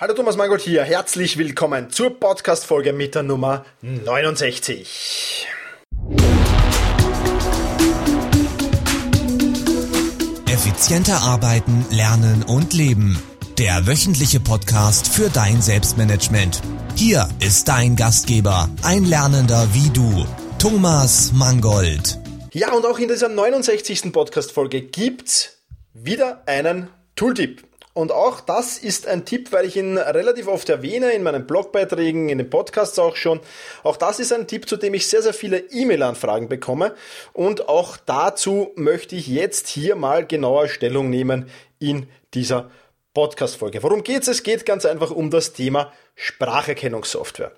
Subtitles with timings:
[0.00, 5.44] Hallo Thomas Mangold hier, herzlich willkommen zur Podcast-Folge mit der Nummer 69.
[10.48, 13.20] Effizienter arbeiten, lernen und leben.
[13.58, 16.62] Der wöchentliche Podcast für dein Selbstmanagement.
[16.94, 20.24] Hier ist dein Gastgeber, ein Lernender wie du,
[20.60, 22.20] Thomas Mangold.
[22.52, 24.12] Ja, und auch in dieser 69.
[24.12, 25.58] Podcast-Folge gibt's
[25.92, 27.67] wieder einen Tooltip.
[27.98, 32.28] Und auch das ist ein Tipp, weil ich ihn relativ oft erwähne, in meinen Blogbeiträgen,
[32.28, 33.40] in den Podcasts auch schon.
[33.82, 36.94] Auch das ist ein Tipp, zu dem ich sehr, sehr viele E-Mail-Anfragen bekomme.
[37.32, 42.70] Und auch dazu möchte ich jetzt hier mal genauer Stellung nehmen in dieser
[43.14, 43.82] Podcast-Folge.
[43.82, 44.28] Worum geht's?
[44.28, 47.50] Es geht ganz einfach um das Thema Spracherkennungssoftware.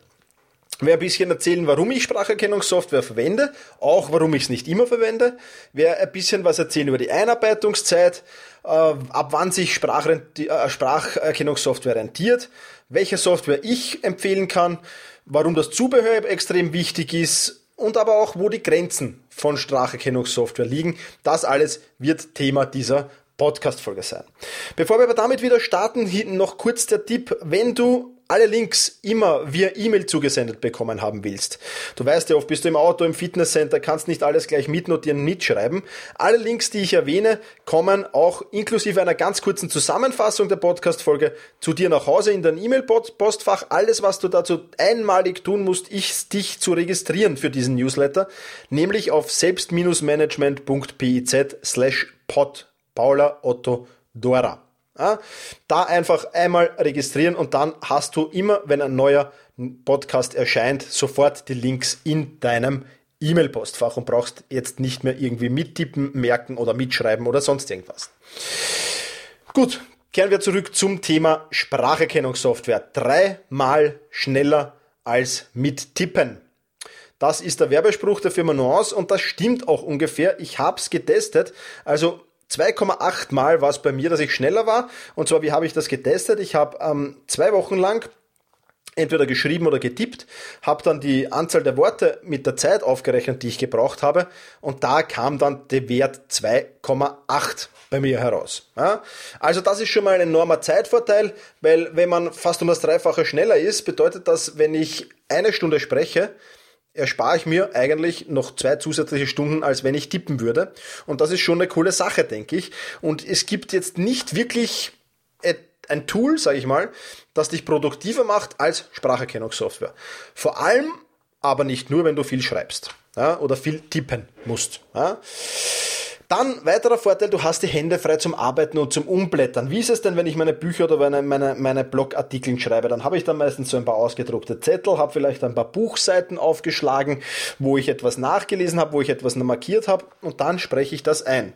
[0.81, 5.37] Werde ein bisschen erzählen, warum ich Spracherkennungssoftware verwende, auch warum ich es nicht immer verwende.
[5.73, 8.23] Werde ein bisschen was erzählen über die Einarbeitungszeit,
[8.65, 12.49] äh, ab wann sich äh, Spracherkennungssoftware rentiert,
[12.89, 14.79] welche Software ich empfehlen kann,
[15.27, 20.99] warum das Zubehör extrem wichtig ist und aber auch, wo die Grenzen von Spracherkennungssoftware liegen.
[21.23, 24.25] Das alles wird Thema dieser Podcast-Folge sein.
[24.77, 29.53] Bevor wir aber damit wieder starten, noch kurz der Tipp, wenn du alle Links immer
[29.53, 31.59] via E-Mail zugesendet bekommen haben willst.
[31.97, 35.25] Du weißt ja, oft bist du im Auto, im Fitnesscenter, kannst nicht alles gleich mitnotieren,
[35.25, 35.83] mitschreiben.
[36.15, 41.73] Alle Links, die ich erwähne, kommen auch inklusive einer ganz kurzen Zusammenfassung der Podcast-Folge zu
[41.73, 43.67] dir nach Hause in dein E-Mail-Postfach.
[43.71, 48.29] Alles, was du dazu einmalig tun musst, ist dich zu registrieren für diesen Newsletter,
[48.69, 54.70] nämlich auf selbst-management.piz slash pod Paula Otto Dora.
[55.69, 59.33] Da einfach einmal registrieren und dann hast du immer, wenn ein neuer
[59.85, 62.85] Podcast erscheint, sofort die Links in deinem
[63.21, 68.11] E-Mail-Postfach und brauchst jetzt nicht mehr irgendwie mittippen, merken oder mitschreiben oder sonst irgendwas.
[69.53, 72.89] Gut, kehren wir zurück zum Thema Spracherkennungssoftware.
[72.93, 76.41] Dreimal schneller als mit Tippen.
[77.19, 80.41] Das ist der Werbespruch der Firma Nuance und das stimmt auch ungefähr.
[80.41, 81.53] Ich habe es getestet.
[81.85, 84.91] Also 2,8 Mal war es bei mir, dass ich schneller war.
[85.15, 86.41] Und zwar, wie habe ich das getestet?
[86.41, 88.09] Ich habe ähm, zwei Wochen lang
[88.97, 90.27] entweder geschrieben oder getippt,
[90.63, 94.27] habe dann die Anzahl der Worte mit der Zeit aufgerechnet, die ich gebraucht habe.
[94.61, 98.71] Und da kam dann der Wert 2,8 bei mir heraus.
[98.77, 99.03] Ja?
[99.39, 103.25] Also das ist schon mal ein enormer Zeitvorteil, weil wenn man fast um das Dreifache
[103.25, 106.35] schneller ist, bedeutet das, wenn ich eine Stunde spreche,
[106.93, 110.73] erspare ich mir eigentlich noch zwei zusätzliche Stunden, als wenn ich tippen würde.
[111.07, 112.73] Und das ist schon eine coole Sache, denke ich.
[113.01, 114.93] Und es gibt jetzt nicht wirklich
[115.89, 116.91] ein Tool, sage ich mal,
[117.35, 119.95] das dich produktiver macht als Spracherkennungssoftware.
[120.35, 120.93] Vor allem
[121.41, 124.81] aber nicht nur, wenn du viel schreibst ja, oder viel tippen musst.
[124.95, 125.21] Ja.
[126.31, 129.69] Dann weiterer Vorteil, du hast die Hände frei zum Arbeiten und zum Umblättern.
[129.73, 132.87] Wie ist es denn, wenn ich meine Bücher oder meine, meine, meine Blogartikel schreibe?
[132.87, 136.39] Dann habe ich dann meistens so ein paar ausgedruckte Zettel, habe vielleicht ein paar Buchseiten
[136.39, 137.21] aufgeschlagen,
[137.59, 141.25] wo ich etwas nachgelesen habe, wo ich etwas markiert habe und dann spreche ich das
[141.25, 141.53] ein.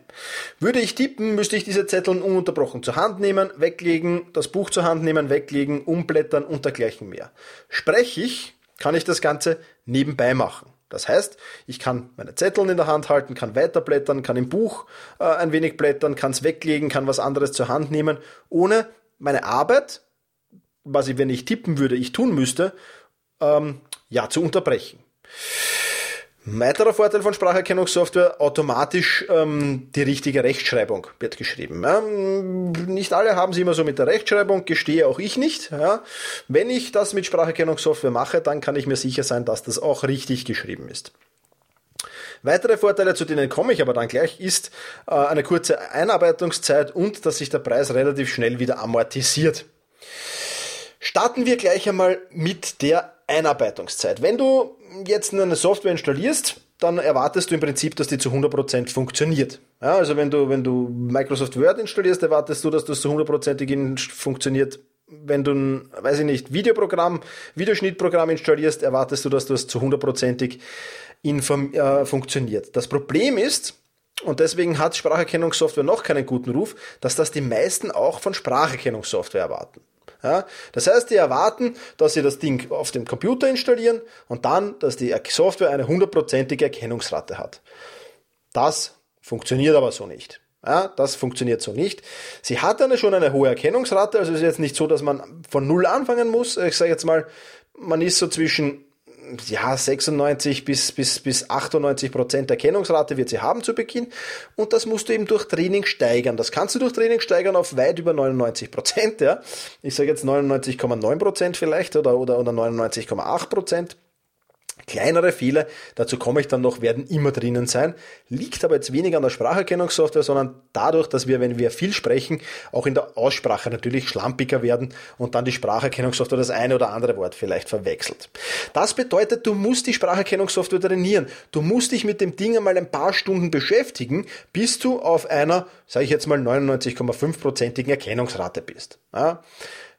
[0.58, 4.82] Würde ich tippen, müsste ich diese Zettel ununterbrochen zur Hand nehmen, weglegen, das Buch zur
[4.82, 7.30] Hand nehmen, weglegen, umblättern und dergleichen mehr.
[7.68, 10.73] Spreche ich, kann ich das Ganze nebenbei machen.
[10.94, 14.86] Das heißt, ich kann meine Zettel in der Hand halten, kann weiterblättern, kann im Buch
[15.18, 18.18] äh, ein wenig blättern, kann es weglegen, kann was anderes zur Hand nehmen,
[18.48, 18.86] ohne
[19.18, 20.02] meine Arbeit,
[20.84, 22.74] was ich, wenn ich tippen würde, ich tun müsste,
[23.40, 25.00] ähm, ja, zu unterbrechen.
[26.46, 31.82] Weiterer Vorteil von Spracherkennungssoftware, automatisch ähm, die richtige Rechtschreibung wird geschrieben.
[31.84, 35.70] Ähm, nicht alle haben sie immer so mit der Rechtschreibung, gestehe auch ich nicht.
[35.70, 36.02] Ja.
[36.48, 40.02] Wenn ich das mit Spracherkennungssoftware mache, dann kann ich mir sicher sein, dass das auch
[40.02, 41.12] richtig geschrieben ist.
[42.42, 44.70] Weitere Vorteile, zu denen komme ich aber dann gleich, ist
[45.06, 49.64] äh, eine kurze Einarbeitungszeit und dass sich der Preis relativ schnell wieder amortisiert.
[51.00, 54.22] Starten wir gleich einmal mit der Einarbeitungszeit.
[54.22, 54.76] Wenn du
[55.06, 59.60] jetzt eine Software installierst, dann erwartest du im Prinzip, dass die zu 100% funktioniert.
[59.80, 64.12] Ja, also wenn du, wenn du Microsoft Word installierst, erwartest du, dass das zu 100%ig
[64.12, 64.80] funktioniert.
[65.06, 67.20] Wenn du ein, weiß ich nicht, Videoprogramm,
[67.54, 70.58] Videoschnittprogramm installierst, erwartest du, dass das zu 100%ig
[71.22, 72.74] äh, funktioniert.
[72.76, 73.74] Das Problem ist,
[74.24, 79.42] und deswegen hat Spracherkennungssoftware noch keinen guten Ruf, dass das die meisten auch von Spracherkennungssoftware
[79.42, 79.80] erwarten.
[80.24, 84.78] Ja, das heißt, die erwarten, dass sie das Ding auf dem Computer installieren und dann,
[84.78, 87.60] dass die Software eine hundertprozentige Erkennungsrate hat.
[88.54, 90.40] Das funktioniert aber so nicht.
[90.66, 92.00] Ja, das funktioniert so nicht.
[92.40, 95.42] Sie hat eine, schon eine hohe Erkennungsrate, also es ist jetzt nicht so, dass man
[95.48, 96.56] von Null anfangen muss.
[96.56, 97.26] Ich sage jetzt mal,
[97.78, 98.82] man ist so zwischen
[99.46, 104.08] ja, 96 bis, bis, bis 98 Prozent Erkennungsrate wird sie haben zu Beginn
[104.56, 106.36] und das musst du eben durch Training steigern.
[106.36, 109.40] Das kannst du durch Training steigern auf weit über 99 Prozent, ja.
[109.82, 113.96] Ich sage jetzt 99,9 Prozent vielleicht oder, oder, oder 99,8 Prozent.
[114.86, 117.94] Kleinere Fehler, dazu komme ich dann noch, werden immer drinnen sein,
[118.28, 122.40] liegt aber jetzt weniger an der Spracherkennungssoftware, sondern dadurch, dass wir, wenn wir viel sprechen,
[122.72, 127.16] auch in der Aussprache natürlich schlampiger werden und dann die Spracherkennungssoftware das eine oder andere
[127.16, 128.28] Wort vielleicht verwechselt.
[128.72, 131.26] Das bedeutet, du musst die Spracherkennungssoftware trainieren.
[131.50, 135.66] Du musst dich mit dem Ding einmal ein paar Stunden beschäftigen, bis du auf einer,
[135.86, 138.98] sage ich jetzt mal, 99,5%igen Erkennungsrate bist.
[139.14, 139.42] Ja?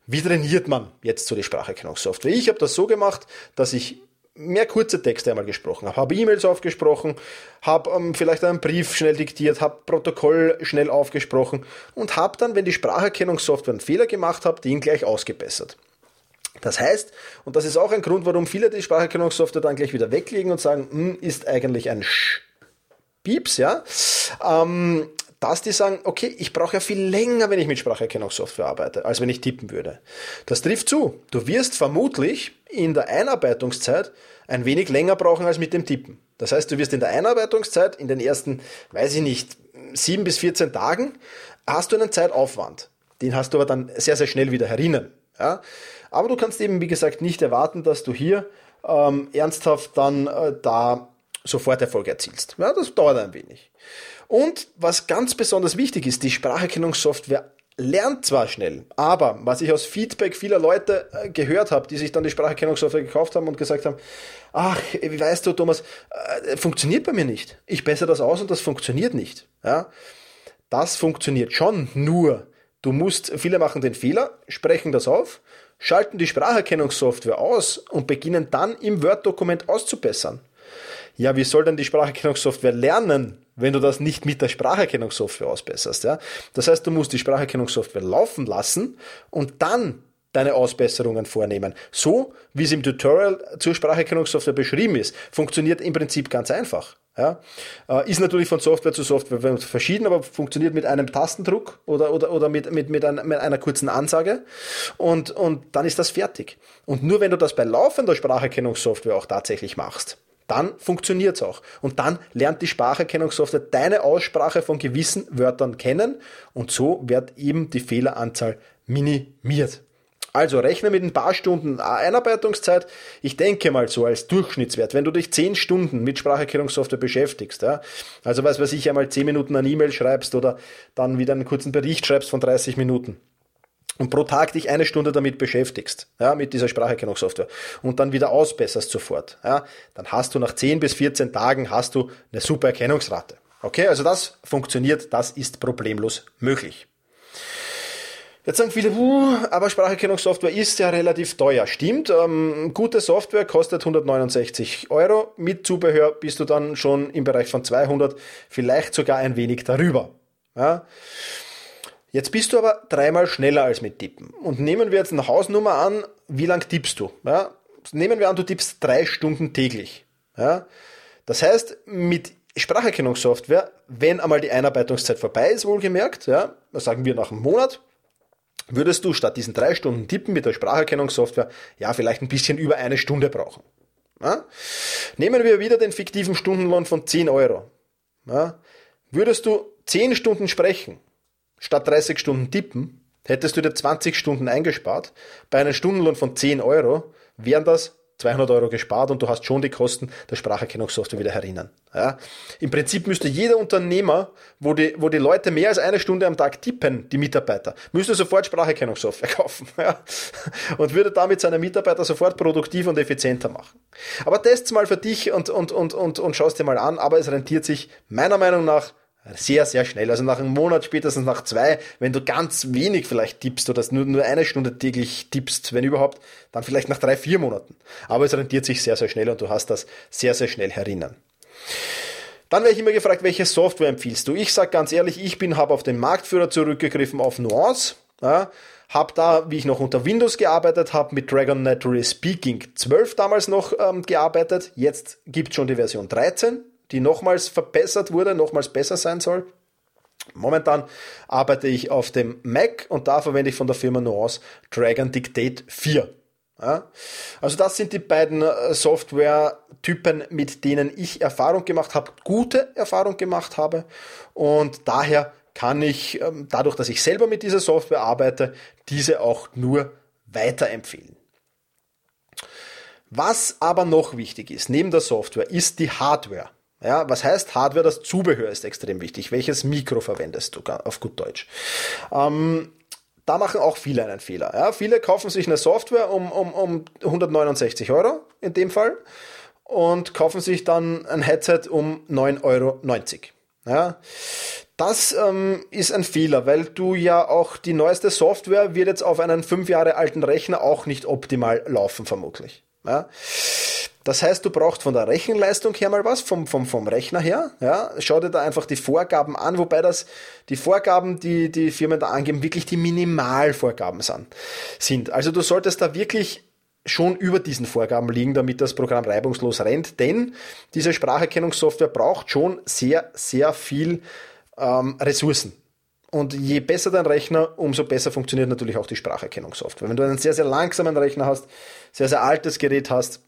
[0.07, 2.31] Wie trainiert man jetzt so die Spracherkennungssoftware?
[2.31, 4.01] Ich habe das so gemacht, dass ich
[4.35, 7.15] mehr kurze Texte einmal gesprochen habe, habe E-Mails aufgesprochen,
[7.61, 11.65] habe ähm, vielleicht einen Brief schnell diktiert, habe Protokoll schnell aufgesprochen
[11.95, 15.77] und habe dann, wenn die Spracherkennungssoftware einen Fehler gemacht hat, den gleich ausgebessert.
[16.61, 17.11] Das heißt,
[17.43, 20.61] und das ist auch ein Grund, warum viele die Spracherkennungssoftware dann gleich wieder weglegen und
[20.61, 22.41] sagen, hm, ist eigentlich ein Sch.
[23.23, 23.83] Pieps, ja.
[24.43, 25.09] Ähm,
[25.39, 29.19] dass die sagen, okay, ich brauche ja viel länger, wenn ich mit Spracherkennungssoftware arbeite, als
[29.21, 29.99] wenn ich tippen würde.
[30.45, 31.21] Das trifft zu.
[31.29, 34.11] Du wirst vermutlich in der Einarbeitungszeit
[34.47, 36.19] ein wenig länger brauchen als mit dem Tippen.
[36.37, 38.61] Das heißt, du wirst in der Einarbeitungszeit, in den ersten,
[38.91, 39.57] weiß ich nicht,
[39.93, 41.17] sieben bis 14 Tagen,
[41.67, 42.89] hast du einen Zeitaufwand.
[43.21, 45.11] Den hast du aber dann sehr, sehr schnell wieder herinnen.
[45.39, 45.61] Ja?
[46.11, 48.49] Aber du kannst eben, wie gesagt, nicht erwarten, dass du hier
[48.87, 51.09] ähm, ernsthaft dann äh, da
[51.43, 52.55] sofort Erfolg erzielst.
[52.57, 53.71] Ja, das dauert ein wenig.
[54.27, 59.85] Und was ganz besonders wichtig ist, die Spracherkennungssoftware lernt zwar schnell, aber was ich aus
[59.85, 63.85] Feedback vieler Leute äh, gehört habe, die sich dann die Spracherkennungssoftware gekauft haben und gesagt
[63.85, 63.97] haben,
[64.53, 65.83] ach, wie weißt du, Thomas,
[66.45, 67.57] äh, funktioniert bei mir nicht.
[67.65, 69.47] Ich bessere das aus und das funktioniert nicht.
[69.63, 69.89] Ja?
[70.69, 72.47] Das funktioniert schon, nur
[72.81, 75.41] du musst, viele machen den Fehler, sprechen das auf,
[75.77, 80.39] schalten die Spracherkennungssoftware aus und beginnen dann im Word-Dokument auszubessern.
[81.17, 86.03] Ja, wie soll denn die Spracherkennungssoftware lernen, wenn du das nicht mit der Spracherkennungssoftware ausbesserst.
[86.03, 86.19] Ja?
[86.53, 88.97] Das heißt, du musst die Spracherkennungssoftware laufen lassen
[89.29, 90.03] und dann
[90.33, 91.73] deine Ausbesserungen vornehmen.
[91.91, 96.97] So, wie es im Tutorial zur Spracherkennungssoftware beschrieben ist, funktioniert im Prinzip ganz einfach.
[97.17, 97.39] Ja,
[97.87, 102.29] äh, ist natürlich von Software zu Software verschieden, aber funktioniert mit einem Tastendruck oder, oder,
[102.29, 104.43] oder mit, mit, mit, einer, mit einer kurzen Ansage
[104.97, 106.57] und, und dann ist das fertig.
[106.85, 111.61] Und nur wenn du das bei laufender Spracherkennungssoftware auch tatsächlich machst, dann funktioniert's auch.
[111.81, 116.21] Und dann lernt die Spracherkennungssoftware deine Aussprache von gewissen Wörtern kennen
[116.53, 119.81] und so wird eben die Fehleranzahl minimiert.
[120.35, 122.87] Also rechne mit ein paar Stunden Einarbeitungszeit.
[123.21, 127.79] Ich denke mal so als Durchschnittswert, wenn du dich zehn Stunden mit Spracherkennungssoftware beschäftigst, ja,
[128.25, 130.57] also was weiß ich, einmal zehn Minuten eine E-Mail schreibst oder
[130.93, 133.15] dann wieder einen kurzen Bericht schreibst von 30 Minuten,
[133.97, 137.47] und pro Tag dich eine Stunde damit beschäftigst, ja, mit dieser Spracherkennungssoftware
[137.81, 141.95] und dann wieder ausbesserst sofort, ja, dann hast du nach 10 bis 14 Tagen hast
[141.95, 143.37] du eine super Erkennungsrate.
[143.61, 146.87] Okay, also das funktioniert, das ist problemlos möglich.
[148.45, 151.65] Jetzt sagen viele, uh, aber Spracherkennungssoftware ist ja relativ teuer.
[151.65, 155.33] Stimmt, ähm, gute Software kostet 169 Euro.
[155.35, 158.15] Mit Zubehör bist du dann schon im Bereich von 200,
[158.47, 160.11] vielleicht sogar ein wenig darüber.
[160.55, 160.85] Ja.
[162.15, 164.29] Jetzt bist du aber dreimal schneller als mit Tippen.
[164.41, 167.11] Und nehmen wir jetzt eine Hausnummer an, wie lang tippst du?
[167.25, 167.53] Ja?
[167.91, 170.05] Nehmen wir an, du tippst drei Stunden täglich.
[170.37, 170.65] Ja?
[171.25, 177.33] Das heißt, mit Spracherkennungssoftware, wenn einmal die Einarbeitungszeit vorbei ist, wohlgemerkt, ja, sagen wir nach
[177.33, 177.81] einem Monat,
[178.69, 182.77] würdest du statt diesen drei Stunden Tippen mit der Spracherkennungssoftware ja vielleicht ein bisschen über
[182.77, 183.61] eine Stunde brauchen.
[184.21, 184.45] Ja?
[185.17, 187.69] Nehmen wir wieder den fiktiven Stundenlohn von 10 Euro.
[188.25, 188.57] Ja?
[189.11, 191.01] Würdest du 10 Stunden sprechen,
[191.59, 195.13] statt 30 Stunden tippen, hättest du dir 20 Stunden eingespart.
[195.49, 199.61] Bei einem Stundenlohn von 10 Euro wären das 200 Euro gespart und du hast schon
[199.61, 201.69] die Kosten der Spracherkennungssoftware wieder herinnen.
[201.93, 202.17] Ja.
[202.59, 206.37] Im Prinzip müsste jeder Unternehmer, wo die, wo die Leute mehr als eine Stunde am
[206.37, 209.99] Tag tippen, die Mitarbeiter, müsste sofort Spracherkennungssoftware kaufen ja.
[210.77, 213.79] und würde damit seine Mitarbeiter sofort produktiv und effizienter machen.
[214.25, 217.19] Aber test's mal für dich und, und, und, und, und schaust dir mal an, aber
[217.19, 218.93] es rentiert sich meiner Meinung nach
[219.33, 220.11] sehr, sehr schnell.
[220.11, 224.05] Also nach einem Monat, spätestens nach zwei, wenn du ganz wenig vielleicht tippst oder nur,
[224.05, 227.75] nur eine Stunde täglich tippst, wenn überhaupt, dann vielleicht nach drei, vier Monaten.
[228.07, 231.15] Aber es rentiert sich sehr, sehr schnell und du hast das sehr, sehr schnell herinnen.
[232.49, 234.35] Dann werde ich immer gefragt, welche Software empfiehlst du?
[234.35, 237.95] Ich sage ganz ehrlich, ich bin, habe auf den Marktführer zurückgegriffen, auf Nuance.
[238.21, 238.51] Ja,
[238.89, 243.47] habe da, wie ich noch unter Windows gearbeitet habe, mit Dragon Natural Speaking 12 damals
[243.47, 244.71] noch ähm, gearbeitet.
[244.75, 249.45] Jetzt gibt schon die Version 13 die nochmals verbessert wurde, nochmals besser sein soll.
[250.33, 250.85] Momentan
[251.27, 254.39] arbeite ich auf dem Mac und da verwende ich von der Firma Nuance
[254.71, 256.09] Dragon Dictate 4.
[256.61, 256.89] Ja?
[257.41, 263.17] Also das sind die beiden äh, Software-Typen, mit denen ich Erfahrung gemacht habe, gute Erfahrung
[263.17, 263.85] gemacht habe.
[264.33, 268.53] Und daher kann ich, ähm, dadurch, dass ich selber mit dieser Software arbeite,
[268.89, 269.93] diese auch nur
[270.27, 271.15] weiterempfehlen.
[273.09, 276.49] Was aber noch wichtig ist, neben der Software, ist die Hardware.
[276.85, 277.83] Ja, was heißt Hardware?
[277.83, 279.31] Das Zubehör ist extrem wichtig.
[279.31, 281.47] Welches Mikro verwendest du auf gut Deutsch?
[282.11, 282.71] Ähm,
[283.25, 284.51] da machen auch viele einen Fehler.
[284.53, 288.97] Ja, viele kaufen sich eine Software um, um, um 169 Euro in dem Fall
[289.63, 292.79] und kaufen sich dann ein Headset um 9,90 Euro.
[293.67, 293.99] Ja,
[294.77, 299.19] das ähm, ist ein Fehler, weil du ja auch die neueste Software wird jetzt auf
[299.19, 302.63] einen fünf Jahre alten Rechner auch nicht optimal laufen, vermutlich.
[302.85, 303.09] Ja.
[304.05, 307.51] Das heißt, du brauchst von der Rechenleistung her mal was, vom, vom, vom Rechner her.
[307.59, 307.89] Ja.
[307.97, 310.05] Schau dir da einfach die Vorgaben an, wobei das
[310.47, 315.09] die Vorgaben, die die Firmen da angeben, wirklich die Minimalvorgaben sind.
[315.09, 316.43] Also du solltest da wirklich
[316.85, 320.35] schon über diesen Vorgaben liegen, damit das Programm reibungslos rennt, denn
[320.75, 324.03] diese Spracherkennungssoftware braucht schon sehr, sehr viel
[324.55, 325.53] ähm, Ressourcen.
[326.11, 329.89] Und je besser dein Rechner, umso besser funktioniert natürlich auch die Spracherkennungssoftware.
[329.89, 331.47] Wenn du einen sehr, sehr langsamen Rechner hast,
[331.91, 333.21] sehr, sehr altes Gerät hast,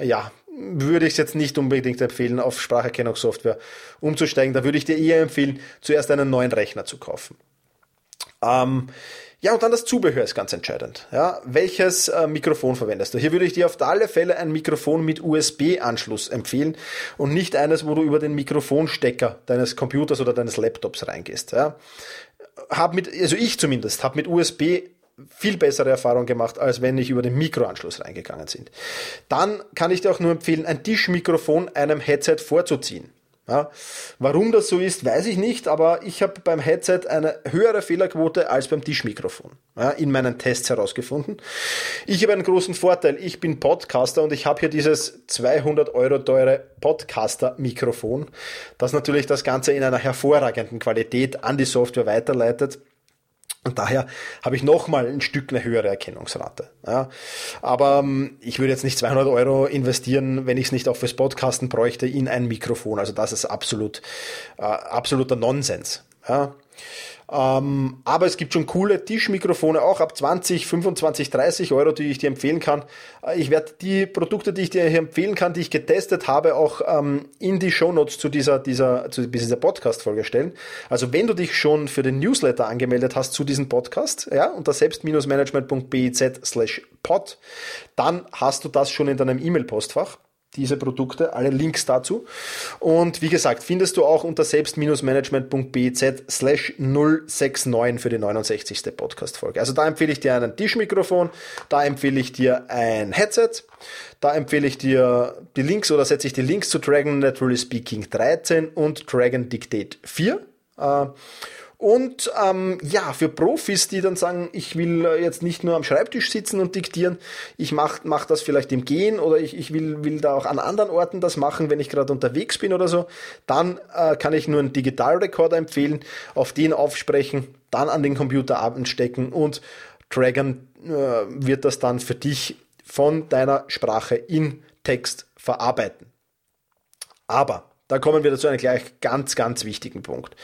[0.00, 3.58] ja, würde ich es jetzt nicht unbedingt empfehlen, auf Spracherkennungssoftware
[4.00, 4.54] umzusteigen.
[4.54, 7.36] Da würde ich dir eher empfehlen, zuerst einen neuen Rechner zu kaufen.
[8.42, 8.88] Ähm,
[9.40, 11.06] ja, und dann das Zubehör ist ganz entscheidend.
[11.12, 13.18] Ja, welches äh, Mikrofon verwendest du?
[13.18, 16.76] Hier würde ich dir auf alle Fälle ein Mikrofon mit USB-Anschluss empfehlen
[17.18, 21.52] und nicht eines, wo du über den Mikrofonstecker deines Computers oder deines Laptops reingehst.
[21.52, 21.76] Ja.
[22.70, 24.84] Hab mit, also ich zumindest, habe mit USB
[25.28, 28.70] viel bessere Erfahrung gemacht, als wenn ich über den Mikroanschluss reingegangen sind.
[29.28, 33.12] Dann kann ich dir auch nur empfehlen, ein Tischmikrofon einem Headset vorzuziehen.
[33.46, 33.70] Ja,
[34.18, 38.48] warum das so ist, weiß ich nicht, aber ich habe beim Headset eine höhere Fehlerquote
[38.48, 41.36] als beim Tischmikrofon ja, in meinen Tests herausgefunden.
[42.06, 46.20] Ich habe einen großen Vorteil, ich bin Podcaster und ich habe hier dieses 200 Euro
[46.20, 48.30] teure Podcaster-Mikrofon,
[48.78, 52.78] das natürlich das Ganze in einer hervorragenden Qualität an die Software weiterleitet
[53.64, 54.06] und daher
[54.42, 56.70] habe ich nochmal ein Stück eine höhere Erkennungsrate.
[56.86, 57.08] Ja.
[57.62, 61.14] Aber ähm, ich würde jetzt nicht 200 Euro investieren, wenn ich es nicht auch fürs
[61.14, 62.98] Podcasten bräuchte, in ein Mikrofon.
[62.98, 64.02] Also das ist absolut
[64.58, 66.04] äh, absoluter Nonsens.
[66.28, 66.54] Ja.
[67.30, 72.18] Ähm, aber es gibt schon coole Tischmikrofone, auch ab 20, 25, 30 Euro, die ich
[72.18, 72.84] dir empfehlen kann.
[73.26, 76.54] Äh, ich werde die Produkte, die ich dir hier empfehlen kann, die ich getestet habe,
[76.54, 80.52] auch ähm, in die Shownotes zu dieser, dieser, zu dieser Podcast-Folge stellen.
[80.90, 84.72] Also wenn du dich schon für den Newsletter angemeldet hast zu diesem Podcast, ja, unter
[84.72, 87.38] selbst-management.biz slash pod,
[87.96, 90.18] dann hast du das schon in deinem E-Mail-Postfach
[90.56, 92.24] diese Produkte, alle Links dazu.
[92.80, 98.96] Und wie gesagt, findest du auch unter selbst-management.bz slash 069 für die 69.
[98.96, 99.60] Podcast-Folge.
[99.60, 101.30] Also da empfehle ich dir ein Tischmikrofon,
[101.68, 103.64] da empfehle ich dir ein Headset,
[104.20, 108.08] da empfehle ich dir die Links oder setze ich die Links zu Dragon Naturally Speaking
[108.08, 110.40] 13 und Dragon Dictate 4.
[111.84, 115.84] Und ähm, ja, für Profis, die dann sagen, ich will äh, jetzt nicht nur am
[115.84, 117.18] Schreibtisch sitzen und diktieren,
[117.58, 120.58] ich mache mach das vielleicht im Gehen oder ich, ich will, will da auch an
[120.58, 123.04] anderen Orten das machen, wenn ich gerade unterwegs bin oder so,
[123.46, 126.00] dann äh, kann ich nur einen Digitalrekorder empfehlen,
[126.34, 129.60] auf den aufsprechen, dann an den Computer anstecken und
[130.08, 136.06] Dragon äh, wird das dann für dich von deiner Sprache in Text verarbeiten.
[137.26, 140.34] Aber da kommen wir zu einem gleich ganz, ganz wichtigen Punkt